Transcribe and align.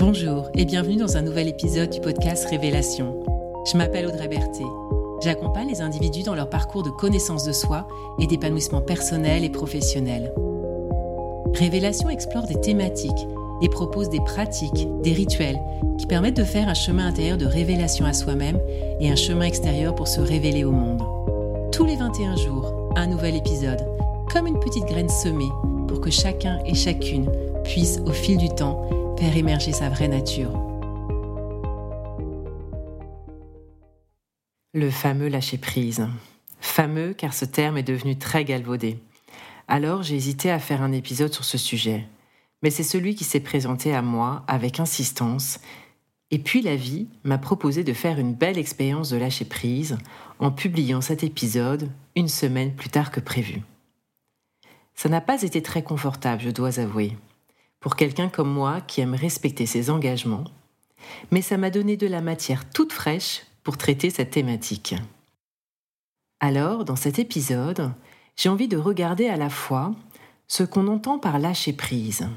Bonjour 0.00 0.48
et 0.54 0.64
bienvenue 0.64 0.96
dans 0.96 1.18
un 1.18 1.20
nouvel 1.20 1.46
épisode 1.46 1.90
du 1.90 2.00
podcast 2.00 2.48
Révélation. 2.48 3.22
Je 3.70 3.76
m'appelle 3.76 4.06
Audrey 4.06 4.28
Berthet. 4.28 4.64
J'accompagne 5.22 5.68
les 5.68 5.82
individus 5.82 6.22
dans 6.22 6.34
leur 6.34 6.48
parcours 6.48 6.82
de 6.82 6.88
connaissance 6.88 7.44
de 7.44 7.52
soi 7.52 7.86
et 8.18 8.26
d'épanouissement 8.26 8.80
personnel 8.80 9.44
et 9.44 9.50
professionnel. 9.50 10.32
Révélation 11.52 12.08
explore 12.08 12.46
des 12.46 12.58
thématiques 12.58 13.26
et 13.60 13.68
propose 13.68 14.08
des 14.08 14.20
pratiques, 14.20 14.88
des 15.02 15.12
rituels 15.12 15.60
qui 15.98 16.06
permettent 16.06 16.38
de 16.38 16.44
faire 16.44 16.70
un 16.70 16.74
chemin 16.74 17.06
intérieur 17.06 17.36
de 17.36 17.44
révélation 17.44 18.06
à 18.06 18.14
soi-même 18.14 18.58
et 19.00 19.10
un 19.10 19.16
chemin 19.16 19.44
extérieur 19.44 19.94
pour 19.94 20.08
se 20.08 20.22
révéler 20.22 20.64
au 20.64 20.72
monde. 20.72 21.02
Tous 21.72 21.84
les 21.84 21.96
21 21.96 22.36
jours, 22.36 22.72
un 22.96 23.06
nouvel 23.06 23.36
épisode, 23.36 23.86
comme 24.32 24.46
une 24.46 24.60
petite 24.60 24.86
graine 24.86 25.10
semée 25.10 25.50
pour 25.88 26.00
que 26.00 26.10
chacun 26.10 26.58
et 26.64 26.74
chacune 26.74 27.30
puisse, 27.64 28.00
au 28.06 28.12
fil 28.12 28.38
du 28.38 28.48
temps, 28.48 28.88
faire 29.20 29.36
émerger 29.36 29.72
sa 29.72 29.90
vraie 29.90 30.08
nature. 30.08 30.50
Le 34.72 34.88
fameux 34.88 35.28
lâcher-prise. 35.28 36.08
Fameux 36.58 37.12
car 37.12 37.34
ce 37.34 37.44
terme 37.44 37.76
est 37.76 37.82
devenu 37.82 38.16
très 38.16 38.46
galvaudé. 38.46 38.98
Alors 39.68 40.02
j'ai 40.02 40.16
hésité 40.16 40.50
à 40.50 40.58
faire 40.58 40.80
un 40.80 40.92
épisode 40.92 41.34
sur 41.34 41.44
ce 41.44 41.58
sujet. 41.58 42.06
Mais 42.62 42.70
c'est 42.70 42.82
celui 42.82 43.14
qui 43.14 43.24
s'est 43.24 43.40
présenté 43.40 43.94
à 43.94 44.00
moi 44.00 44.42
avec 44.48 44.80
insistance. 44.80 45.60
Et 46.30 46.38
puis 46.38 46.62
la 46.62 46.76
vie 46.76 47.06
m'a 47.22 47.36
proposé 47.36 47.84
de 47.84 47.92
faire 47.92 48.18
une 48.18 48.32
belle 48.32 48.56
expérience 48.56 49.10
de 49.10 49.18
lâcher-prise 49.18 49.98
en 50.38 50.50
publiant 50.50 51.02
cet 51.02 51.24
épisode 51.24 51.90
une 52.16 52.28
semaine 52.28 52.72
plus 52.72 52.88
tard 52.88 53.10
que 53.10 53.20
prévu. 53.20 53.60
Ça 54.94 55.10
n'a 55.10 55.20
pas 55.20 55.42
été 55.42 55.60
très 55.60 55.82
confortable, 55.82 56.40
je 56.40 56.50
dois 56.50 56.80
avouer 56.80 57.18
pour 57.80 57.96
quelqu'un 57.96 58.28
comme 58.28 58.52
moi 58.52 58.80
qui 58.80 59.00
aime 59.00 59.14
respecter 59.14 59.66
ses 59.66 59.90
engagements, 59.90 60.44
mais 61.30 61.42
ça 61.42 61.56
m'a 61.56 61.70
donné 61.70 61.96
de 61.96 62.06
la 62.06 62.20
matière 62.20 62.68
toute 62.68 62.92
fraîche 62.92 63.42
pour 63.64 63.78
traiter 63.78 64.10
cette 64.10 64.30
thématique. 64.30 64.94
Alors, 66.40 66.84
dans 66.84 66.96
cet 66.96 67.18
épisode, 67.18 67.92
j'ai 68.36 68.48
envie 68.48 68.68
de 68.68 68.76
regarder 68.76 69.28
à 69.28 69.36
la 69.36 69.50
fois 69.50 69.94
ce 70.46 70.62
qu'on 70.62 70.88
entend 70.88 71.18
par 71.18 71.38
lâcher 71.38 71.72
prise, 71.72 72.28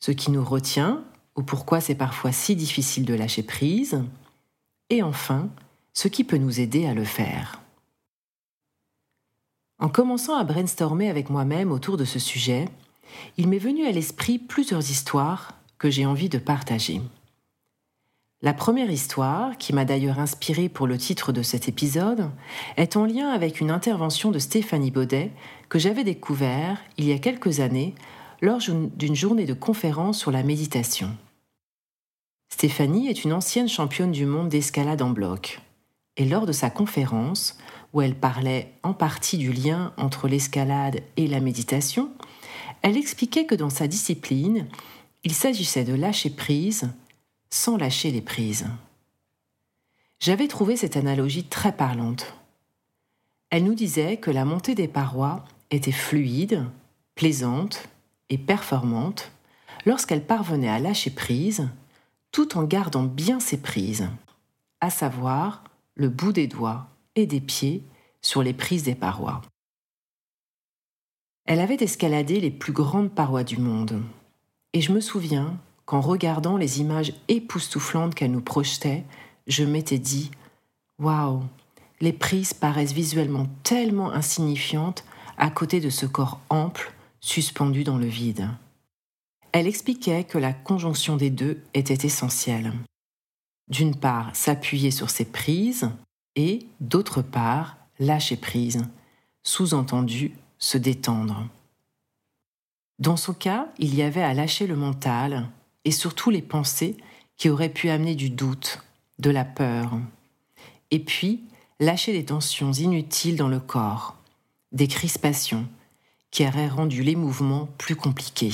ce 0.00 0.10
qui 0.10 0.30
nous 0.30 0.44
retient 0.44 1.04
ou 1.36 1.42
pourquoi 1.42 1.80
c'est 1.80 1.94
parfois 1.94 2.32
si 2.32 2.56
difficile 2.56 3.04
de 3.04 3.14
lâcher 3.14 3.42
prise, 3.42 4.02
et 4.88 5.02
enfin, 5.02 5.48
ce 5.92 6.08
qui 6.08 6.24
peut 6.24 6.38
nous 6.38 6.60
aider 6.60 6.86
à 6.86 6.94
le 6.94 7.04
faire. 7.04 7.60
En 9.78 9.88
commençant 9.88 10.36
à 10.36 10.44
brainstormer 10.44 11.10
avec 11.10 11.28
moi-même 11.28 11.72
autour 11.72 11.98
de 11.98 12.06
ce 12.06 12.18
sujet, 12.18 12.66
il 13.36 13.48
m'est 13.48 13.58
venu 13.58 13.86
à 13.86 13.92
l'esprit 13.92 14.38
plusieurs 14.38 14.90
histoires 14.90 15.54
que 15.78 15.90
j'ai 15.90 16.06
envie 16.06 16.28
de 16.28 16.38
partager. 16.38 17.00
La 18.42 18.52
première 18.52 18.90
histoire, 18.90 19.56
qui 19.56 19.72
m'a 19.72 19.84
d'ailleurs 19.84 20.18
inspirée 20.18 20.68
pour 20.68 20.86
le 20.86 20.98
titre 20.98 21.32
de 21.32 21.42
cet 21.42 21.68
épisode, 21.68 22.30
est 22.76 22.96
en 22.96 23.06
lien 23.06 23.30
avec 23.30 23.60
une 23.60 23.70
intervention 23.70 24.30
de 24.30 24.38
Stéphanie 24.38 24.90
Baudet 24.90 25.32
que 25.68 25.78
j'avais 25.78 26.04
découvert 26.04 26.78
il 26.98 27.06
y 27.06 27.12
a 27.12 27.18
quelques 27.18 27.60
années 27.60 27.94
lors 28.42 28.60
d'une 28.96 29.16
journée 29.16 29.46
de 29.46 29.54
conférence 29.54 30.18
sur 30.18 30.30
la 30.30 30.42
méditation. 30.42 31.16
Stéphanie 32.50 33.08
est 33.08 33.24
une 33.24 33.32
ancienne 33.32 33.68
championne 33.68 34.12
du 34.12 34.26
monde 34.26 34.50
d'escalade 34.50 35.02
en 35.02 35.10
bloc. 35.10 35.60
Et 36.18 36.24
lors 36.24 36.46
de 36.46 36.52
sa 36.52 36.70
conférence, 36.70 37.58
où 37.92 38.02
elle 38.02 38.14
parlait 38.14 38.72
en 38.82 38.92
partie 38.92 39.38
du 39.38 39.52
lien 39.52 39.92
entre 39.96 40.28
l'escalade 40.28 41.00
et 41.16 41.26
la 41.26 41.40
méditation, 41.40 42.10
elle 42.82 42.96
expliquait 42.96 43.46
que 43.46 43.54
dans 43.54 43.70
sa 43.70 43.88
discipline, 43.88 44.68
il 45.24 45.34
s'agissait 45.34 45.84
de 45.84 45.94
lâcher 45.94 46.30
prise 46.30 46.90
sans 47.50 47.76
lâcher 47.76 48.10
les 48.10 48.20
prises. 48.20 48.66
J'avais 50.20 50.48
trouvé 50.48 50.76
cette 50.76 50.96
analogie 50.96 51.44
très 51.44 51.72
parlante. 51.72 52.34
Elle 53.50 53.64
nous 53.64 53.74
disait 53.74 54.16
que 54.16 54.30
la 54.30 54.44
montée 54.44 54.74
des 54.74 54.88
parois 54.88 55.44
était 55.70 55.92
fluide, 55.92 56.64
plaisante 57.14 57.88
et 58.28 58.38
performante 58.38 59.30
lorsqu'elle 59.84 60.24
parvenait 60.24 60.68
à 60.68 60.78
lâcher 60.78 61.10
prise 61.10 61.68
tout 62.32 62.58
en 62.58 62.64
gardant 62.64 63.04
bien 63.04 63.40
ses 63.40 63.56
prises, 63.56 64.08
à 64.80 64.90
savoir 64.90 65.64
le 65.94 66.08
bout 66.08 66.32
des 66.32 66.46
doigts 66.46 66.88
et 67.14 67.26
des 67.26 67.40
pieds 67.40 67.82
sur 68.20 68.42
les 68.42 68.52
prises 68.52 68.82
des 68.82 68.94
parois. 68.94 69.42
Elle 71.46 71.60
avait 71.60 71.76
escaladé 71.80 72.40
les 72.40 72.50
plus 72.50 72.72
grandes 72.72 73.10
parois 73.10 73.44
du 73.44 73.58
monde. 73.58 74.02
Et 74.72 74.80
je 74.80 74.92
me 74.92 75.00
souviens 75.00 75.56
qu'en 75.84 76.00
regardant 76.00 76.56
les 76.56 76.80
images 76.80 77.14
époustouflantes 77.28 78.16
qu'elle 78.16 78.32
nous 78.32 78.40
projetait, 78.40 79.04
je 79.46 79.62
m'étais 79.62 79.98
dit 79.98 80.32
Waouh, 80.98 81.44
les 82.00 82.12
prises 82.12 82.52
paraissent 82.52 82.92
visuellement 82.92 83.46
tellement 83.62 84.10
insignifiantes 84.10 85.04
à 85.38 85.50
côté 85.50 85.80
de 85.80 85.88
ce 85.88 86.04
corps 86.04 86.40
ample 86.50 86.92
suspendu 87.20 87.84
dans 87.84 87.96
le 87.96 88.06
vide. 88.06 88.48
Elle 89.52 89.68
expliquait 89.68 90.24
que 90.24 90.38
la 90.38 90.52
conjonction 90.52 91.16
des 91.16 91.30
deux 91.30 91.62
était 91.74 92.06
essentielle. 92.06 92.72
D'une 93.68 93.94
part, 93.94 94.34
s'appuyer 94.34 94.90
sur 94.90 95.10
ses 95.10 95.24
prises 95.24 95.90
et, 96.34 96.66
d'autre 96.80 97.22
part, 97.22 97.76
lâcher 97.98 98.36
prise, 98.36 98.82
sous-entendu 99.42 100.32
se 100.58 100.78
détendre. 100.78 101.48
Dans 102.98 103.16
son 103.16 103.34
cas, 103.34 103.68
il 103.78 103.94
y 103.94 104.02
avait 104.02 104.22
à 104.22 104.34
lâcher 104.34 104.66
le 104.66 104.76
mental 104.76 105.48
et 105.84 105.90
surtout 105.90 106.30
les 106.30 106.42
pensées 106.42 106.96
qui 107.36 107.50
auraient 107.50 107.68
pu 107.68 107.90
amener 107.90 108.14
du 108.14 108.30
doute, 108.30 108.82
de 109.18 109.30
la 109.30 109.44
peur. 109.44 109.92
Et 110.90 110.98
puis, 110.98 111.42
lâcher 111.80 112.12
les 112.12 112.24
tensions 112.24 112.72
inutiles 112.72 113.36
dans 113.36 113.48
le 113.48 113.60
corps, 113.60 114.16
des 114.72 114.88
crispations 114.88 115.66
qui 116.30 116.46
auraient 116.46 116.68
rendu 116.68 117.02
les 117.02 117.16
mouvements 117.16 117.68
plus 117.78 117.96
compliqués. 117.96 118.52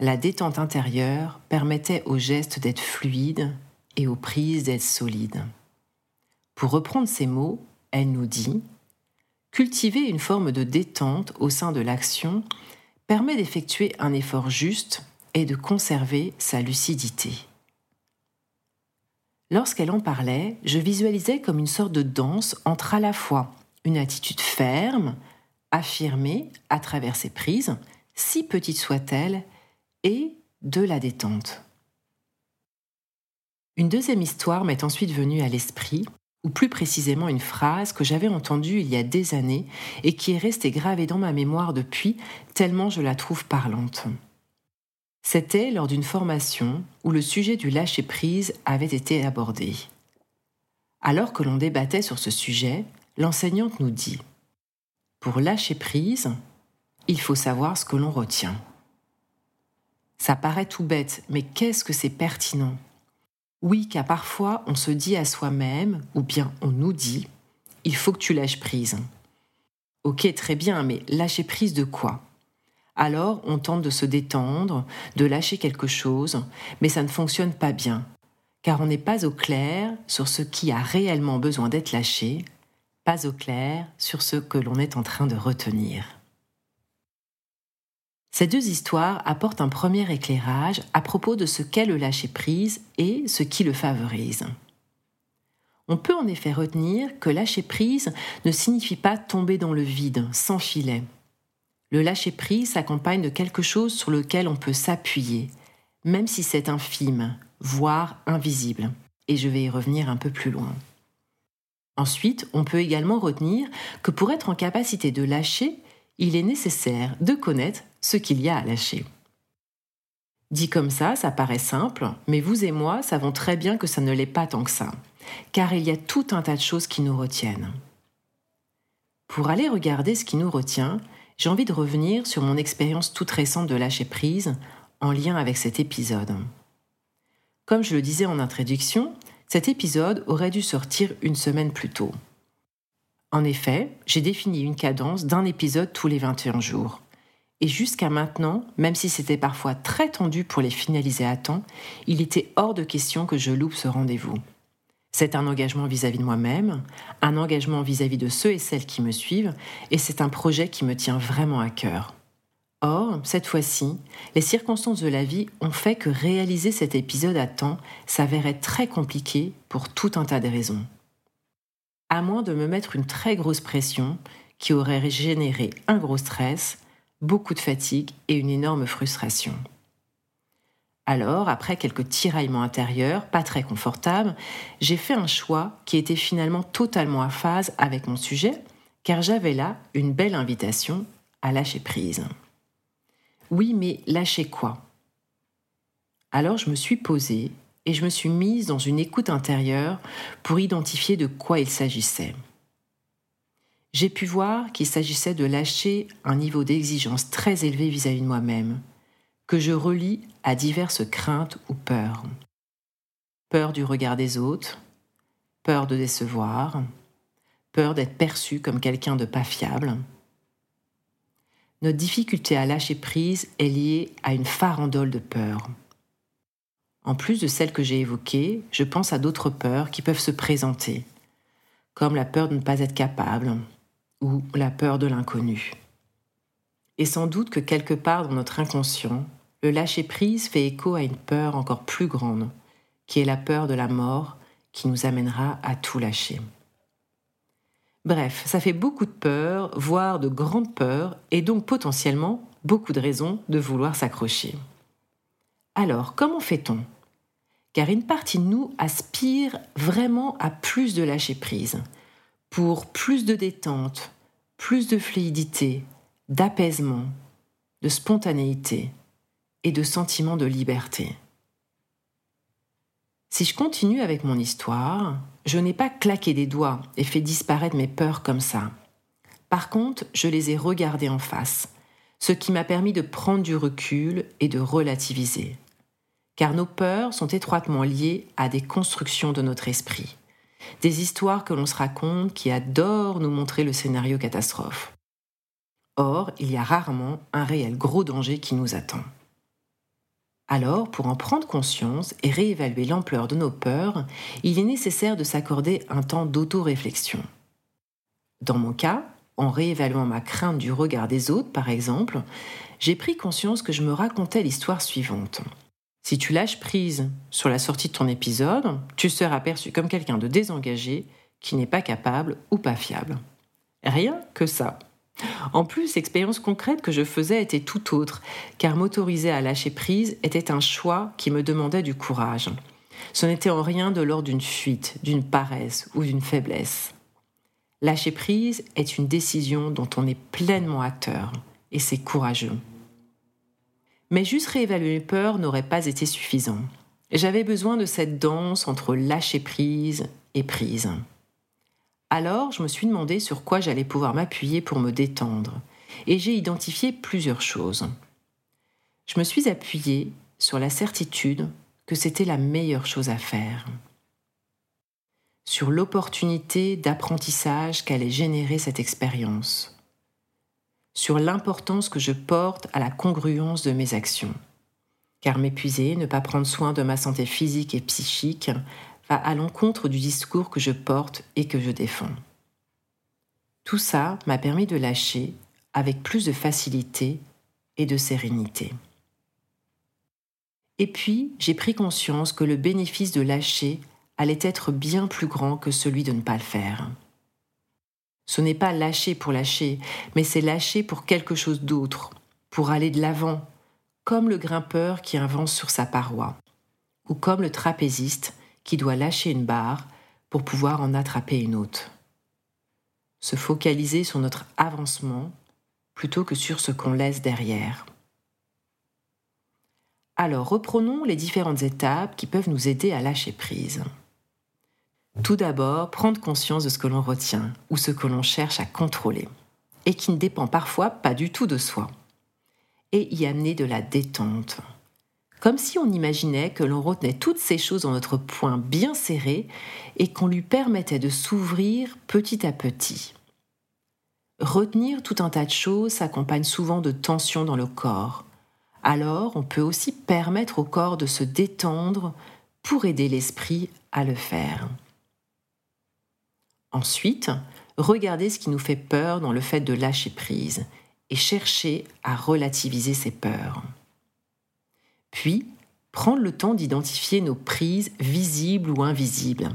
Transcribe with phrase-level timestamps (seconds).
[0.00, 3.54] La détente intérieure permettait aux gestes d'être fluides
[3.96, 5.44] et aux prises d'être solides.
[6.54, 8.62] Pour reprendre ces mots, elle nous dit
[9.54, 12.42] Cultiver une forme de détente au sein de l'action
[13.06, 17.30] permet d'effectuer un effort juste et de conserver sa lucidité.
[19.52, 23.54] Lorsqu'elle en parlait, je visualisais comme une sorte de danse entre à la fois
[23.84, 25.14] une attitude ferme,
[25.70, 27.76] affirmée à travers ses prises,
[28.16, 29.44] si petite soit-elle,
[30.02, 31.62] et de la détente.
[33.76, 36.06] Une deuxième histoire m'est ensuite venue à l'esprit
[36.44, 39.66] ou plus précisément une phrase que j'avais entendue il y a des années
[40.02, 42.18] et qui est restée gravée dans ma mémoire depuis,
[42.54, 44.04] tellement je la trouve parlante.
[45.22, 49.74] C'était lors d'une formation où le sujet du lâcher-prise avait été abordé.
[51.00, 52.84] Alors que l'on débattait sur ce sujet,
[53.16, 54.18] l'enseignante nous dit
[55.20, 56.30] Pour lâcher prise,
[57.08, 58.54] il faut savoir ce que l'on retient.
[60.18, 62.76] Ça paraît tout bête, mais qu'est-ce que c'est pertinent?
[63.64, 67.26] Oui, car parfois on se dit à soi-même, ou bien on nous dit,
[67.84, 68.98] il faut que tu lâches prise.
[70.04, 72.20] Ok, très bien, mais lâcher prise de quoi?
[72.94, 74.84] Alors on tente de se détendre,
[75.16, 76.44] de lâcher quelque chose,
[76.82, 78.04] mais ça ne fonctionne pas bien,
[78.60, 82.44] car on n'est pas au clair sur ce qui a réellement besoin d'être lâché,
[83.02, 86.04] pas au clair sur ce que l'on est en train de retenir.
[88.36, 93.28] Ces deux histoires apportent un premier éclairage à propos de ce qu'est le lâcher-prise et
[93.28, 94.44] ce qui le favorise.
[95.86, 98.12] On peut en effet retenir que lâcher prise
[98.44, 101.04] ne signifie pas tomber dans le vide, sans filet.
[101.92, 105.48] Le lâcher-prise s'accompagne de quelque chose sur lequel on peut s'appuyer,
[106.04, 108.90] même si c'est infime, voire invisible.
[109.28, 110.74] Et je vais y revenir un peu plus loin.
[111.96, 113.68] Ensuite, on peut également retenir
[114.02, 115.78] que pour être en capacité de lâcher,
[116.18, 119.04] il est nécessaire de connaître ce qu'il y a à lâcher.
[120.50, 124.02] Dit comme ça, ça paraît simple, mais vous et moi savons très bien que ça
[124.02, 124.92] ne l'est pas tant que ça,
[125.52, 127.72] car il y a tout un tas de choses qui nous retiennent.
[129.26, 131.00] Pour aller regarder ce qui nous retient,
[131.38, 134.54] j'ai envie de revenir sur mon expérience toute récente de lâcher prise
[135.00, 136.36] en lien avec cet épisode.
[137.64, 139.14] Comme je le disais en introduction,
[139.48, 142.12] cet épisode aurait dû sortir une semaine plus tôt.
[143.32, 147.00] En effet, j'ai défini une cadence d'un épisode tous les 21 jours.
[147.60, 151.62] Et jusqu'à maintenant, même si c'était parfois très tendu pour les finaliser à temps,
[152.06, 154.36] il était hors de question que je loupe ce rendez-vous.
[155.12, 156.82] C'est un engagement vis-à-vis de moi-même,
[157.22, 159.54] un engagement vis-à-vis de ceux et celles qui me suivent,
[159.92, 162.14] et c'est un projet qui me tient vraiment à cœur.
[162.80, 163.96] Or, cette fois-ci,
[164.34, 168.88] les circonstances de la vie ont fait que réaliser cet épisode à temps s'avérait très
[168.88, 170.84] compliqué pour tout un tas de raisons.
[172.10, 174.18] À moins de me mettre une très grosse pression
[174.58, 176.78] qui aurait généré un gros stress,
[177.20, 179.54] beaucoup de fatigue et une énorme frustration.
[181.06, 184.34] Alors, après quelques tiraillements intérieurs, pas très confortables,
[184.80, 188.62] j'ai fait un choix qui était finalement totalement à phase avec mon sujet,
[189.02, 191.04] car j'avais là une belle invitation
[191.42, 192.24] à lâcher prise.
[193.50, 194.78] Oui, mais lâcher quoi?
[196.32, 197.52] Alors je me suis posée
[197.86, 200.00] et je me suis mise dans une écoute intérieure
[200.42, 202.34] pour identifier de quoi il s'agissait.
[203.94, 208.80] J'ai pu voir qu'il s'agissait de lâcher un niveau d'exigence très élevé vis-à-vis de moi-même,
[209.46, 212.24] que je relie à diverses craintes ou peurs.
[213.50, 214.80] Peur du regard des autres,
[215.62, 216.82] peur de décevoir,
[217.70, 219.96] peur d'être perçu comme quelqu'un de pas fiable,
[221.80, 225.68] notre difficulté à lâcher prise est liée à une farandole de peurs.
[227.04, 230.32] En plus de celles que j'ai évoquées, je pense à d'autres peurs qui peuvent se
[230.32, 231.04] présenter,
[231.92, 233.56] comme la peur de ne pas être capable
[234.24, 235.74] ou la peur de l'inconnu.
[236.96, 239.26] Et sans doute que quelque part dans notre inconscient,
[239.62, 242.48] le lâcher-prise fait écho à une peur encore plus grande,
[243.06, 244.38] qui est la peur de la mort
[244.72, 246.40] qui nous amènera à tout lâcher.
[248.06, 253.00] Bref, ça fait beaucoup de peur, voire de grandes peurs, et donc potentiellement beaucoup de
[253.00, 254.54] raisons de vouloir s'accrocher.
[255.74, 256.78] Alors, comment fait-on?
[257.74, 261.82] Car une partie de nous aspire vraiment à plus de lâcher prise,
[262.48, 264.13] pour plus de détente,
[264.56, 265.84] plus de fluidité,
[266.28, 267.06] d'apaisement,
[267.82, 268.90] de spontanéité
[269.62, 271.16] et de sentiment de liberté.
[273.30, 277.76] Si je continue avec mon histoire, je n'ai pas claqué des doigts et fait disparaître
[277.76, 278.70] mes peurs comme ça.
[279.48, 281.68] Par contre, je les ai regardées en face,
[282.20, 285.58] ce qui m'a permis de prendre du recul et de relativiser.
[286.36, 290.16] Car nos peurs sont étroitement liées à des constructions de notre esprit,
[290.82, 294.92] des histoires que l'on se raconte qui adorent nous montrer le scénario catastrophe.
[295.96, 299.02] Or, il y a rarement un réel gros danger qui nous attend.
[300.48, 304.06] Alors, pour en prendre conscience et réévaluer l'ampleur de nos peurs,
[304.42, 307.22] il est nécessaire de s'accorder un temps d'auto-réflexion.
[308.42, 309.04] Dans mon cas,
[309.36, 312.22] en réévaluant ma crainte du regard des autres, par exemple,
[312.78, 315.40] j'ai pris conscience que je me racontais l'histoire suivante.
[316.04, 320.18] Si tu lâches prise sur la sortie de ton épisode, tu seras perçu comme quelqu'un
[320.18, 321.06] de désengagé
[321.40, 323.18] qui n'est pas capable ou pas fiable.
[323.82, 324.78] Rien que ça.
[325.54, 328.20] En plus, l'expérience concrète que je faisais était tout autre,
[328.58, 332.50] car m'autoriser à lâcher prise était un choix qui me demandait du courage.
[333.14, 336.92] Ce n'était en rien de l'ordre d'une fuite, d'une paresse ou d'une faiblesse.
[337.80, 341.32] Lâcher prise est une décision dont on est pleinement acteur,
[341.72, 342.52] et c'est courageux.
[344.14, 346.60] Mais juste réévaluer mes peurs n'aurait pas été suffisant.
[347.10, 350.88] J'avais besoin de cette danse entre lâcher prise et prise.
[352.10, 355.60] Alors, je me suis demandé sur quoi j'allais pouvoir m'appuyer pour me détendre,
[356.06, 357.88] et j'ai identifié plusieurs choses.
[359.06, 361.48] Je me suis appuyée sur la certitude
[361.84, 363.66] que c'était la meilleure chose à faire,
[365.44, 369.73] sur l'opportunité d'apprentissage qu'allait générer cette expérience,
[370.94, 374.34] sur l'importance que je porte à la congruence de mes actions.
[375.20, 378.50] Car m'épuiser, ne pas prendre soin de ma santé physique et psychique
[379.08, 382.14] va à l'encontre du discours que je porte et que je défends.
[383.64, 385.34] Tout ça m'a permis de lâcher
[385.72, 387.18] avec plus de facilité
[387.76, 388.72] et de sérénité.
[390.78, 393.80] Et puis, j'ai pris conscience que le bénéfice de lâcher
[394.16, 396.90] allait être bien plus grand que celui de ne pas le faire.
[398.26, 399.78] Ce n'est pas lâcher pour lâcher,
[400.16, 402.10] mais c'est lâcher pour quelque chose d'autre,
[402.50, 403.46] pour aller de l'avant,
[404.04, 406.36] comme le grimpeur qui avance sur sa paroi,
[407.08, 409.86] ou comme le trapéziste qui doit lâcher une barre
[410.30, 411.90] pour pouvoir en attraper une autre.
[413.20, 415.30] Se focaliser sur notre avancement
[415.94, 417.86] plutôt que sur ce qu'on laisse derrière.
[420.16, 423.82] Alors reprenons les différentes étapes qui peuvent nous aider à lâcher prise.
[425.22, 428.66] Tout d'abord, prendre conscience de ce que l'on retient ou ce que l'on cherche à
[428.66, 429.28] contrôler
[429.86, 431.90] et qui ne dépend parfois pas du tout de soi.
[432.92, 434.58] Et y amener de la détente.
[435.40, 439.46] Comme si on imaginait que l'on retenait toutes ces choses dans notre poing bien serré
[439.96, 443.14] et qu'on lui permettait de s'ouvrir petit à petit.
[444.40, 448.24] Retenir tout un tas de choses s'accompagne souvent de tensions dans le corps.
[448.82, 452.14] Alors on peut aussi permettre au corps de se détendre
[452.62, 454.68] pour aider l'esprit à le faire.
[456.74, 457.30] Ensuite,
[457.78, 460.66] regardez ce qui nous fait peur dans le fait de lâcher prise
[461.08, 463.62] et chercher à relativiser ces peurs.
[465.12, 465.46] Puis,
[465.92, 469.50] prendre le temps d'identifier nos prises visibles ou invisibles,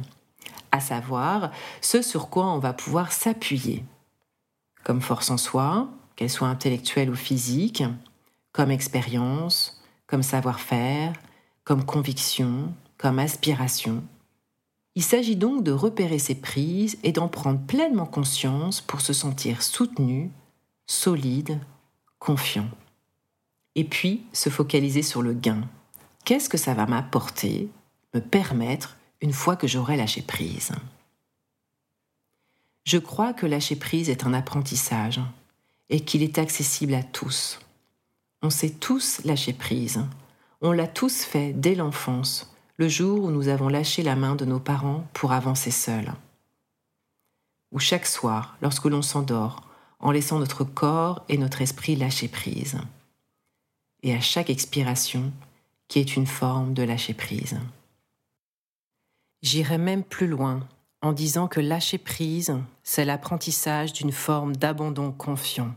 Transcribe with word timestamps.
à 0.71 0.79
savoir 0.79 1.51
ce 1.81 2.01
sur 2.01 2.29
quoi 2.29 2.45
on 2.45 2.59
va 2.59 2.71
pouvoir 2.71 3.11
s'appuyer, 3.11 3.83
comme 4.85 5.01
force 5.01 5.29
en 5.29 5.37
soi, 5.37 5.89
qu'elle 6.15 6.29
soit 6.29 6.47
intellectuelle 6.47 7.09
ou 7.09 7.15
physique, 7.15 7.83
comme 8.53 8.71
expérience, 8.71 9.83
comme 10.07 10.23
savoir-faire, 10.23 11.11
comme 11.65 11.83
conviction, 11.83 12.73
comme 12.97 13.19
aspiration, 13.19 14.03
il 14.95 15.03
s'agit 15.03 15.35
donc 15.35 15.63
de 15.63 15.71
repérer 15.71 16.19
ces 16.19 16.35
prises 16.35 16.97
et 17.03 17.11
d'en 17.11 17.27
prendre 17.27 17.61
pleinement 17.61 18.05
conscience 18.05 18.81
pour 18.81 19.01
se 19.01 19.13
sentir 19.13 19.61
soutenu, 19.61 20.31
solide, 20.87 21.59
confiant. 22.17 22.69
Et 23.75 23.83
puis 23.83 24.23
se 24.33 24.49
focaliser 24.49 25.03
sur 25.03 25.21
le 25.21 25.33
gain. 25.33 25.67
Qu'est-ce 26.25 26.49
que 26.49 26.57
ça 26.57 26.73
va 26.73 26.85
m'apporter, 26.85 27.69
me 28.13 28.19
permettre 28.19 28.97
une 29.21 29.33
fois 29.33 29.55
que 29.55 29.67
j'aurai 29.67 29.95
lâché 29.95 30.21
prise? 30.21 30.71
Je 32.83 32.97
crois 32.97 33.33
que 33.33 33.45
lâcher 33.45 33.75
prise 33.75 34.09
est 34.09 34.25
un 34.25 34.33
apprentissage 34.33 35.21
et 35.89 36.01
qu'il 36.01 36.23
est 36.23 36.39
accessible 36.39 36.93
à 36.93 37.03
tous. 37.03 37.59
On 38.41 38.49
sait 38.49 38.71
tous 38.71 39.21
lâcher 39.25 39.53
prise. 39.53 40.03
On 40.61 40.71
l'a 40.71 40.87
tous 40.87 41.23
fait 41.23 41.53
dès 41.53 41.75
l'enfance 41.75 42.51
le 42.79 42.87
jour 42.87 43.25
où 43.25 43.29
nous 43.29 43.49
avons 43.49 43.67
lâché 43.67 44.03
la 44.03 44.15
main 44.15 44.37
de 44.37 44.45
nos 44.45 44.61
parents 44.61 45.05
pour 45.11 45.33
avancer 45.33 45.69
seuls. 45.69 46.13
Ou 47.73 47.79
chaque 47.79 48.05
soir, 48.05 48.55
lorsque 48.61 48.85
l'on 48.85 49.01
s'endort, 49.01 49.67
en 49.99 50.11
laissant 50.11 50.39
notre 50.39 50.63
corps 50.63 51.25
et 51.27 51.37
notre 51.37 51.61
esprit 51.61 51.97
lâcher 51.97 52.29
prise. 52.29 52.77
Et 54.01 54.15
à 54.15 54.21
chaque 54.21 54.49
expiration, 54.49 55.33
qui 55.89 55.99
est 55.99 56.15
une 56.15 56.25
forme 56.25 56.73
de 56.73 56.83
lâcher 56.83 57.13
prise. 57.13 57.59
J'irai 59.41 59.77
même 59.77 60.03
plus 60.03 60.27
loin 60.27 60.65
en 61.01 61.11
disant 61.11 61.49
que 61.49 61.59
lâcher 61.59 61.97
prise, 61.97 62.55
c'est 62.83 63.03
l'apprentissage 63.03 63.91
d'une 63.91 64.13
forme 64.13 64.55
d'abandon 64.55 65.11
confiant. 65.11 65.75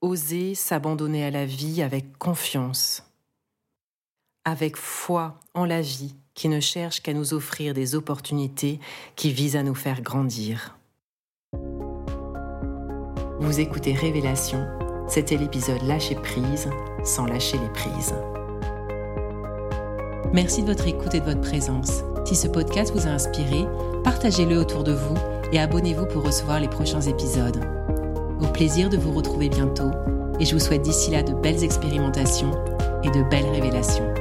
Oser 0.00 0.54
s'abandonner 0.54 1.26
à 1.26 1.30
la 1.30 1.44
vie 1.44 1.82
avec 1.82 2.16
confiance, 2.16 3.07
avec 4.44 4.76
foi 4.76 5.40
en 5.54 5.64
la 5.64 5.80
vie 5.80 6.14
qui 6.34 6.48
ne 6.48 6.60
cherche 6.60 7.02
qu'à 7.02 7.12
nous 7.12 7.34
offrir 7.34 7.74
des 7.74 7.94
opportunités 7.94 8.78
qui 9.16 9.32
visent 9.32 9.56
à 9.56 9.62
nous 9.62 9.74
faire 9.74 10.02
grandir. 10.02 10.78
Vous 13.40 13.60
écoutez 13.60 13.92
Révélation, 13.92 14.66
c'était 15.08 15.36
l'épisode 15.36 15.82
Lâcher 15.82 16.16
prise 16.16 16.68
sans 17.04 17.26
lâcher 17.26 17.58
les 17.58 17.68
prises. 17.70 18.14
Merci 20.32 20.62
de 20.62 20.66
votre 20.66 20.86
écoute 20.86 21.14
et 21.14 21.20
de 21.20 21.24
votre 21.24 21.40
présence. 21.40 22.02
Si 22.24 22.36
ce 22.36 22.48
podcast 22.48 22.92
vous 22.94 23.06
a 23.06 23.10
inspiré, 23.10 23.64
partagez-le 24.04 24.58
autour 24.58 24.84
de 24.84 24.92
vous 24.92 25.16
et 25.52 25.58
abonnez-vous 25.58 26.06
pour 26.06 26.24
recevoir 26.24 26.60
les 26.60 26.68
prochains 26.68 27.00
épisodes. 27.00 27.64
Au 28.40 28.46
plaisir 28.46 28.90
de 28.90 28.96
vous 28.96 29.12
retrouver 29.12 29.48
bientôt 29.48 29.90
et 30.38 30.44
je 30.44 30.52
vous 30.52 30.60
souhaite 30.60 30.82
d'ici 30.82 31.10
là 31.10 31.22
de 31.22 31.32
belles 31.32 31.64
expérimentations 31.64 32.52
et 33.02 33.10
de 33.10 33.22
belles 33.28 33.48
révélations. 33.48 34.17